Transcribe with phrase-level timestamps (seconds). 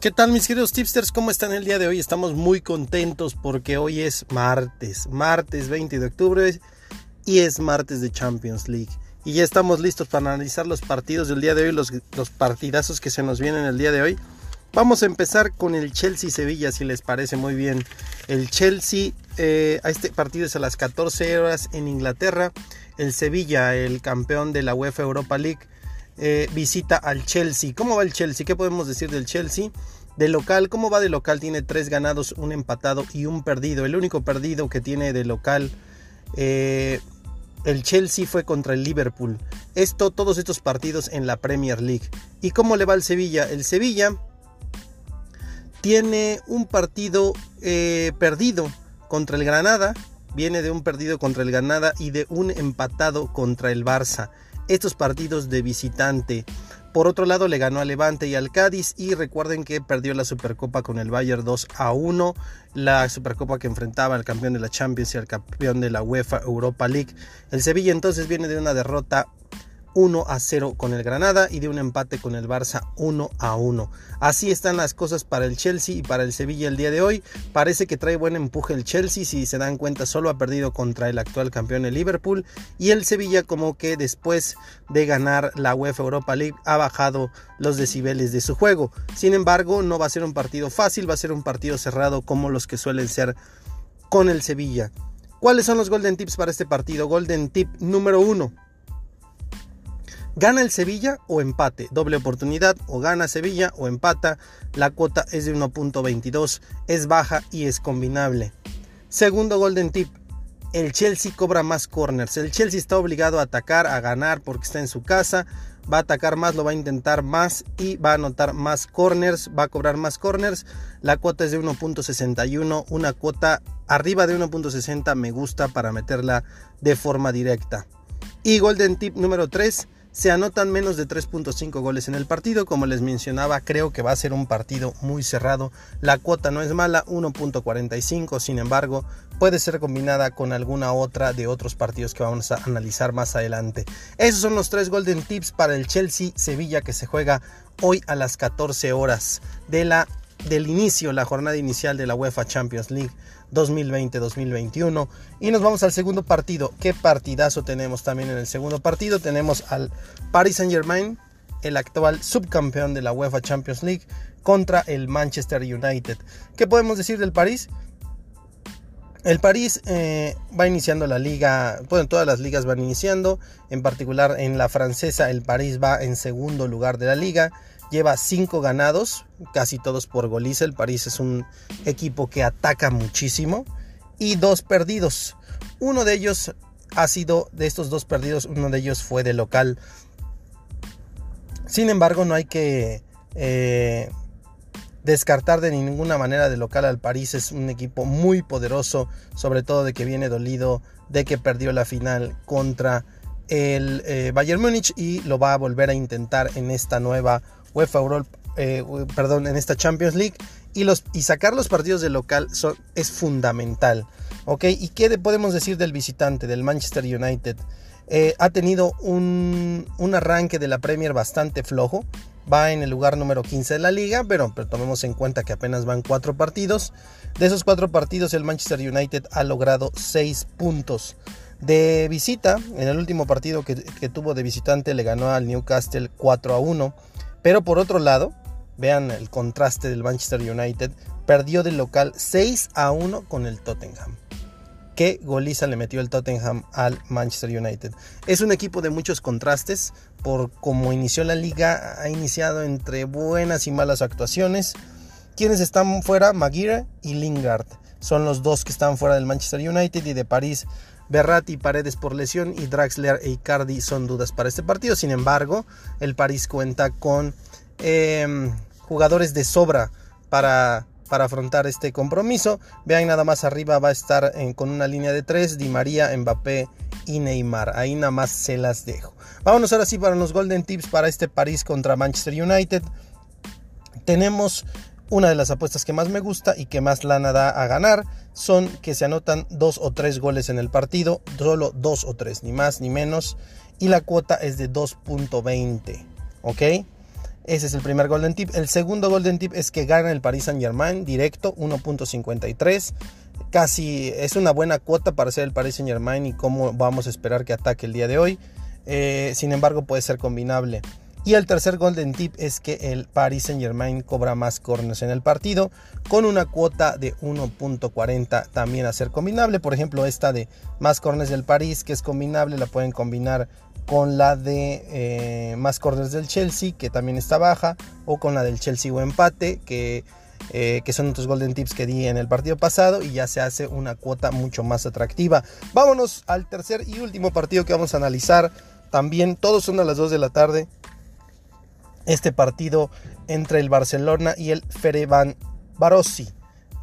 [0.00, 1.12] ¿Qué tal mis queridos tipsters?
[1.12, 1.98] ¿Cómo están el día de hoy?
[1.98, 6.58] Estamos muy contentos porque hoy es martes, martes 20 de octubre
[7.26, 8.88] y es martes de Champions League.
[9.26, 11.90] Y ya estamos listos para analizar los partidos del día de hoy, los,
[12.30, 14.18] partidazos que se nos vienen el día de hoy.
[14.72, 17.84] Vamos a empezar con el Chelsea-Sevilla, si les parece muy bien.
[18.26, 22.52] El Chelsea, eh, a este partido es a las 14 horas en Inglaterra.
[22.96, 25.60] El Sevilla, el campeón de la UEFA Europa League,
[26.22, 27.72] eh, visita al Chelsea.
[27.74, 28.44] ¿Cómo va el Chelsea?
[28.44, 29.70] ¿Qué podemos decir del Chelsea?
[30.18, 31.40] De local, ¿cómo va de local?
[31.40, 33.86] Tiene tres ganados, un empatado y un perdido.
[33.86, 35.70] El único perdido que tiene de local
[36.36, 37.00] eh,
[37.64, 39.38] el Chelsea fue contra el Liverpool.
[39.74, 42.10] Esto, todos estos partidos en la Premier League.
[42.42, 43.48] ¿Y cómo le va al Sevilla?
[43.48, 44.14] El Sevilla
[45.80, 48.70] tiene un partido eh, perdido
[49.08, 49.94] contra el Granada.
[50.34, 54.30] Viene de un perdido contra el Granada y de un empatado contra el Barça
[54.70, 56.44] estos partidos de visitante.
[56.92, 60.24] Por otro lado, le ganó al Levante y al Cádiz y recuerden que perdió la
[60.24, 62.34] Supercopa con el Bayern 2 a 1,
[62.74, 66.40] la Supercopa que enfrentaba al campeón de la Champions y al campeón de la UEFA
[66.44, 67.14] Europa League.
[67.50, 69.28] El Sevilla entonces viene de una derrota
[69.94, 73.56] 1 a 0 con el Granada y de un empate con el Barça 1 a
[73.56, 73.90] 1.
[74.20, 77.22] Así están las cosas para el Chelsea y para el Sevilla el día de hoy.
[77.52, 81.08] Parece que trae buen empuje el Chelsea, si se dan cuenta solo ha perdido contra
[81.08, 82.44] el actual campeón el Liverpool
[82.78, 84.56] y el Sevilla como que después
[84.88, 88.92] de ganar la UEFA Europa League ha bajado los decibeles de su juego.
[89.14, 92.22] Sin embargo, no va a ser un partido fácil, va a ser un partido cerrado
[92.22, 93.36] como los que suelen ser
[94.08, 94.90] con el Sevilla.
[95.40, 97.06] ¿Cuáles son los Golden Tips para este partido?
[97.06, 98.69] Golden Tip número 1
[100.36, 104.38] Gana el Sevilla o empate, doble oportunidad, o gana Sevilla o empata.
[104.74, 108.52] La cuota es de 1.22, es baja y es combinable.
[109.08, 110.08] Segundo golden tip,
[110.72, 112.36] el Chelsea cobra más corners.
[112.36, 115.46] El Chelsea está obligado a atacar, a ganar porque está en su casa.
[115.92, 119.50] Va a atacar más, lo va a intentar más y va a anotar más corners,
[119.58, 120.64] va a cobrar más corners.
[121.00, 126.44] La cuota es de 1.61, una cuota arriba de 1.60 me gusta para meterla
[126.80, 127.86] de forma directa.
[128.44, 132.66] Y golden tip número 3, se anotan menos de 3.5 goles en el partido.
[132.66, 135.72] Como les mencionaba, creo que va a ser un partido muy cerrado.
[136.00, 138.40] La cuota no es mala, 1.45.
[138.40, 139.04] Sin embargo,
[139.38, 143.84] puede ser combinada con alguna otra de otros partidos que vamos a analizar más adelante.
[144.18, 147.40] Esos son los tres golden tips para el Chelsea Sevilla que se juega
[147.80, 150.08] hoy a las 14 horas de la
[150.48, 153.10] del inicio, la jornada inicial de la UEFA Champions League
[153.52, 155.08] 2020-2021.
[155.40, 156.72] Y nos vamos al segundo partido.
[156.80, 159.18] ¿Qué partidazo tenemos también en el segundo partido?
[159.18, 159.90] Tenemos al
[160.32, 161.18] Paris Saint Germain,
[161.62, 164.02] el actual subcampeón de la UEFA Champions League,
[164.42, 166.18] contra el Manchester United.
[166.56, 167.68] ¿Qué podemos decir del París?
[169.22, 173.38] El París eh, va iniciando la liga, bueno, todas las ligas van iniciando,
[173.68, 177.50] en particular en la francesa el París va en segundo lugar de la liga,
[177.90, 180.64] lleva cinco ganados, casi todos por goliza.
[180.64, 181.44] El París es un
[181.84, 183.64] equipo que ataca muchísimo.
[184.18, 185.36] Y dos perdidos.
[185.78, 186.54] Uno de ellos
[186.94, 189.78] ha sido, de estos dos perdidos, uno de ellos fue de local.
[191.66, 193.02] Sin embargo, no hay que
[193.34, 194.10] eh,
[195.04, 197.34] descartar de ninguna manera de local al París.
[197.34, 201.84] Es un equipo muy poderoso, sobre todo de que viene dolido de que perdió la
[201.84, 203.04] final contra
[203.48, 207.42] el eh, Bayern Múnich y lo va a volver a intentar en esta nueva
[207.74, 208.00] UEFA
[208.56, 210.34] eh, perdón, en esta Champions League
[210.74, 212.48] y, los, y sacar los partidos de local
[212.94, 214.06] es fundamental.
[214.44, 214.64] ¿ok?
[214.64, 217.56] ¿Y qué podemos decir del visitante, del Manchester United?
[218.08, 222.04] Eh, ha tenido un, un, arranque de la Premier bastante flojo.
[222.52, 225.52] Va en el lugar número 15 de la liga, pero, pero, tomemos en cuenta que
[225.52, 226.92] apenas van cuatro partidos.
[227.38, 231.16] De esos cuatro partidos, el Manchester United ha logrado seis puntos.
[231.60, 236.10] De visita, en el último partido que, que tuvo de visitante, le ganó al Newcastle
[236.16, 236.94] 4 a 1.
[237.42, 238.32] Pero por otro lado,
[238.76, 240.90] vean el contraste del Manchester United,
[241.26, 244.16] perdió del local 6 a 1 con el Tottenham.
[244.96, 247.92] Qué goliza le metió el Tottenham al Manchester United.
[248.26, 253.66] Es un equipo de muchos contrastes, por cómo inició la liga, ha iniciado entre buenas
[253.66, 254.74] y malas actuaciones.
[255.36, 257.66] Quienes están fuera, Maguire y Lingard.
[258.00, 260.66] Son los dos que están fuera del Manchester United y de París
[261.10, 264.94] Berratti, Paredes por lesión y Draxler e Icardi son dudas para este partido.
[264.96, 265.66] Sin embargo,
[265.98, 267.34] el París cuenta con
[267.78, 269.90] em, jugadores de sobra
[270.28, 272.60] para, para, afrontar este compromiso.
[272.84, 276.68] Vean nada más arriba va a estar con una línea de tres, Di María, Mbappé
[277.06, 277.76] y Neymar.
[277.76, 279.12] Ahí nada más se las dejo.
[279.42, 282.82] Vámonos ahora sí para los Golden Tips para este París contra Manchester United.
[284.04, 284.64] Tenemos
[285.10, 288.04] una de las apuestas que más me gusta y que más lana da a ganar
[288.32, 292.42] son que se anotan dos o tres goles en el partido, solo dos o tres,
[292.42, 293.36] ni más ni menos,
[293.78, 296.04] y la cuota es de 2.20,
[296.42, 296.62] ¿ok?
[297.44, 298.50] Ese es el primer golden tip.
[298.54, 302.92] El segundo golden tip es que gana el Paris Saint Germain directo 1.53.
[303.50, 307.10] Casi es una buena cuota para ser el Paris Saint Germain y cómo vamos a
[307.10, 308.38] esperar que ataque el día de hoy.
[308.86, 310.82] Eh, sin embargo, puede ser combinable.
[311.22, 315.10] Y el tercer golden tip es que el Paris Saint Germain cobra más corners en
[315.10, 315.70] el partido
[316.08, 319.60] con una cuota de 1.40 también a ser combinable.
[319.60, 323.48] Por ejemplo, esta de más corners del París que es combinable la pueden combinar
[323.86, 327.76] con la de eh, más corners del Chelsea que también está baja
[328.06, 330.04] o con la del Chelsea o empate que,
[330.52, 333.42] eh, que son otros golden tips que di en el partido pasado y ya se
[333.42, 335.44] hace una cuota mucho más atractiva.
[335.74, 338.50] Vámonos al tercer y último partido que vamos a analizar.
[338.90, 340.66] También todos son a las 2 de la tarde
[342.06, 342.90] este partido
[343.28, 345.36] entre el Barcelona y el Ferevan
[345.78, 346.28] Barossi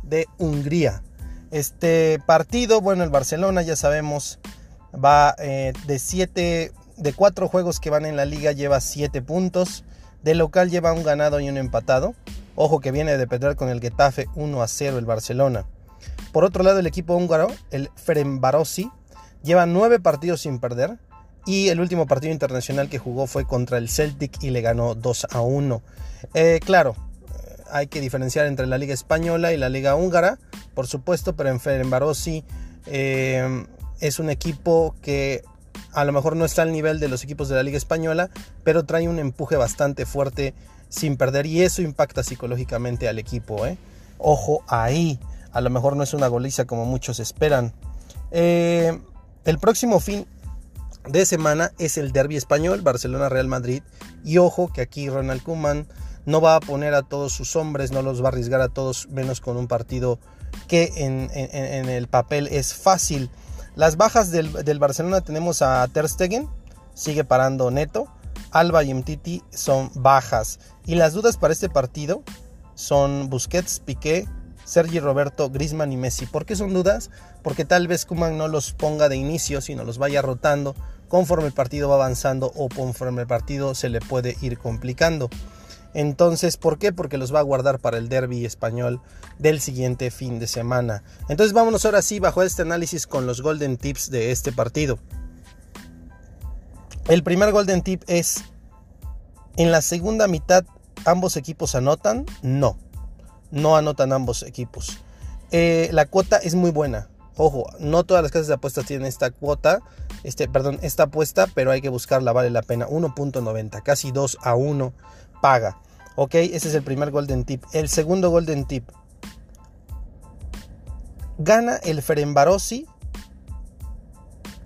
[0.04, 1.04] de Hungría.
[1.52, 4.40] Este partido, bueno, el Barcelona ya sabemos
[4.94, 9.84] va eh, de 7 de 4 juegos que van en la liga lleva 7 puntos,
[10.24, 12.16] de local lleva un ganado y un empatado.
[12.56, 15.66] Ojo que viene de perder con el Getafe 1 a 0 el Barcelona.
[16.32, 18.92] Por otro lado, el equipo húngaro, el Ferencvárosi,
[19.44, 20.98] lleva 9 partidos sin perder,
[21.48, 25.28] y el último partido internacional que jugó fue contra el Celtic y le ganó 2
[25.32, 25.82] a 1.
[26.34, 30.40] Eh, claro, eh, hay que diferenciar entre la Liga Española y la Liga Húngara,
[30.76, 32.44] por supuesto, pero en Ferenbarossi
[32.86, 33.66] eh,
[34.02, 35.42] es un equipo que
[35.94, 38.30] a lo mejor no está al nivel de los equipos de la Liga Española,
[38.66, 40.54] pero trae un empuje bastante fuerte
[40.90, 43.66] sin perder y eso impacta psicológicamente al equipo.
[44.18, 45.18] Ojo ahí,
[45.54, 47.72] a lo mejor no es una goliza como muchos esperan.
[48.32, 50.28] el próximo fin
[51.10, 53.84] de semana es el derby español, Barcelona-Real Madrid.
[54.24, 55.88] Y ojo que aquí Ronald Koeman
[56.26, 59.08] no va a poner a todos sus hombres, no los va a arriesgar a todos,
[59.10, 60.20] menos con un partido
[60.68, 61.30] que en,
[61.90, 63.30] el papel es fácil.
[63.76, 66.50] Las bajas del, Barcelona tenemos a Ter Stegen,
[66.94, 68.08] sigue parando Neto,
[68.52, 70.60] Alba y Mtiti son bajas.
[70.86, 72.24] Y las dudas para este partido
[72.76, 74.28] son Busquets, Piqué,
[74.66, 76.26] Sergi Roberto, Grisman y Messi.
[76.26, 77.10] ¿Por qué son dudas?
[77.42, 80.76] Porque tal vez Kuman no los ponga de inicio, sino los vaya rotando
[81.08, 85.30] conforme el partido va avanzando o conforme el partido se le puede ir complicando.
[85.94, 86.94] Entonces, ¿por qué?
[86.94, 89.02] Porque los va a guardar para el derby español
[89.40, 91.04] del siguiente fin de semana.
[91.30, 95.00] Entonces, vámonos ahora sí bajo este análisis con los golden tips de este partido.
[97.08, 98.44] El primer golden tip es,
[99.56, 100.66] ¿en la segunda mitad
[101.06, 102.26] ambos equipos anotan?
[102.42, 102.78] No,
[103.50, 105.00] no anotan ambos equipos.
[105.52, 107.08] Eh, la cuota es muy buena.
[107.38, 109.82] Ojo, no todas las casas de apuestas tienen esta cuota
[110.24, 112.88] este, perdón, esta apuesta, pero hay que buscarla, vale la pena.
[112.88, 114.94] 1.90, casi 2 a 1
[115.42, 115.80] paga.
[116.16, 117.64] Ok, ese es el primer golden tip.
[117.74, 118.90] El segundo golden tip.
[121.38, 122.88] Gana el Ferenbarossi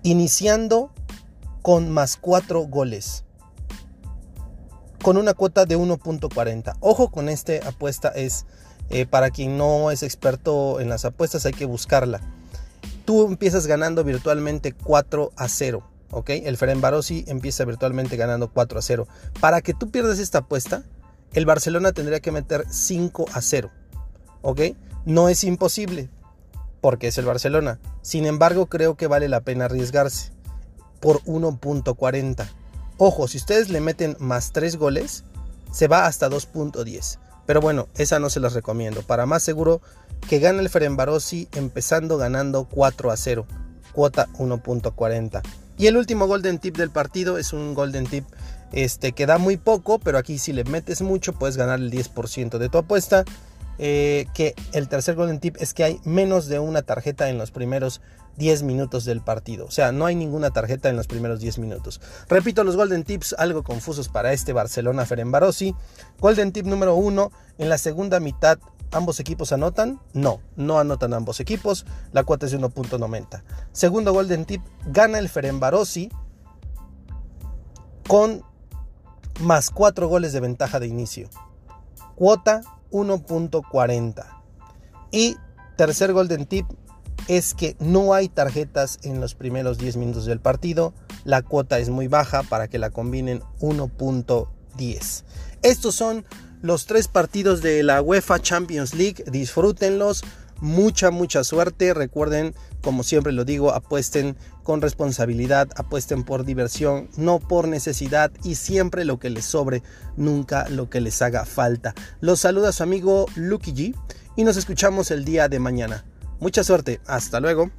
[0.04, 0.92] iniciando
[1.62, 3.26] con más 4 goles.
[5.04, 6.78] Con una cuota de 1.40.
[6.80, 8.46] Ojo con esta apuesta es
[8.90, 12.22] eh, para quien no es experto en las apuestas hay que buscarla
[13.12, 15.84] tú empiezas ganando virtualmente 4 a 0.
[16.12, 16.30] ¿ok?
[16.30, 19.06] El Ferenbarossi empieza virtualmente ganando 4 a 0.
[19.42, 20.84] Para que tú pierdas esta apuesta,
[21.34, 23.70] el Barcelona tendría que meter 5 a 0.
[24.44, 24.62] ¿ok?
[25.04, 26.10] No es imposible,
[26.80, 27.80] porque es el Barcelona.
[28.02, 30.32] Sin embargo, creo que vale la pena arriesgarse
[31.02, 32.48] por 1.40.
[32.98, 35.26] Ojo, si ustedes le meten más 3 goles,
[35.74, 37.20] se va hasta 2.10.
[37.46, 39.02] Pero bueno, esa no se las recomiendo.
[39.02, 39.82] Para más seguro,
[40.30, 43.46] que gana el Ferenbarossi empezando ganando 4 a 0,
[43.92, 45.42] cuota 1.40.
[45.78, 48.26] Y el último golden tip del partido es un golden tip
[48.72, 52.58] este, que da muy poco, pero aquí si le metes mucho puedes ganar el 10%
[52.58, 53.26] de tu apuesta.
[53.84, 57.50] Eh, que el tercer golden tip es que hay menos de una tarjeta en los
[57.50, 58.00] primeros
[58.38, 59.66] 10 minutos del partido.
[59.66, 62.02] O sea, no hay ninguna tarjeta en los primeros 10 minutos.
[62.30, 65.76] Repito los golden tips, algo confusos para este Barcelona Ferenbarossi.
[66.20, 68.60] Golden tip número 1, en la segunda mitad
[68.94, 70.02] ¿Ambos equipos anotan?
[70.12, 71.86] No, no anotan ambos equipos.
[72.12, 73.42] La cuota es de 1.90.
[73.72, 76.10] Segundo golden tip, gana el Ferenbarossi
[78.06, 78.44] con
[79.40, 81.30] más 4 goles de ventaja de inicio.
[82.16, 82.62] Cuota
[82.92, 84.26] 1.40.
[85.12, 85.38] Y
[85.78, 86.66] tercer golden tip
[87.28, 90.94] es que no hay tarjetas en los primeros 10 minutos del partido.
[91.24, 95.24] La cuota es muy baja para que la combinen 1.10.
[95.62, 96.26] Estos son
[96.62, 99.24] los tres partidos de la UEFA Champions League.
[99.28, 100.24] Disfrútenlos.
[100.60, 101.94] Mucha, mucha suerte.
[101.94, 108.56] Recuerden, como siempre lo digo, apuesten con responsabilidad, apuesten por diversión, no por necesidad y
[108.56, 109.82] siempre lo que les sobre,
[110.18, 111.96] nunca lo que les haga falta.
[112.20, 113.96] Los saluda su amigo Lucky G
[114.36, 116.06] y nos escuchamos el día de mañana.
[116.42, 117.00] Mucha suerte.
[117.06, 117.70] Hasta luego.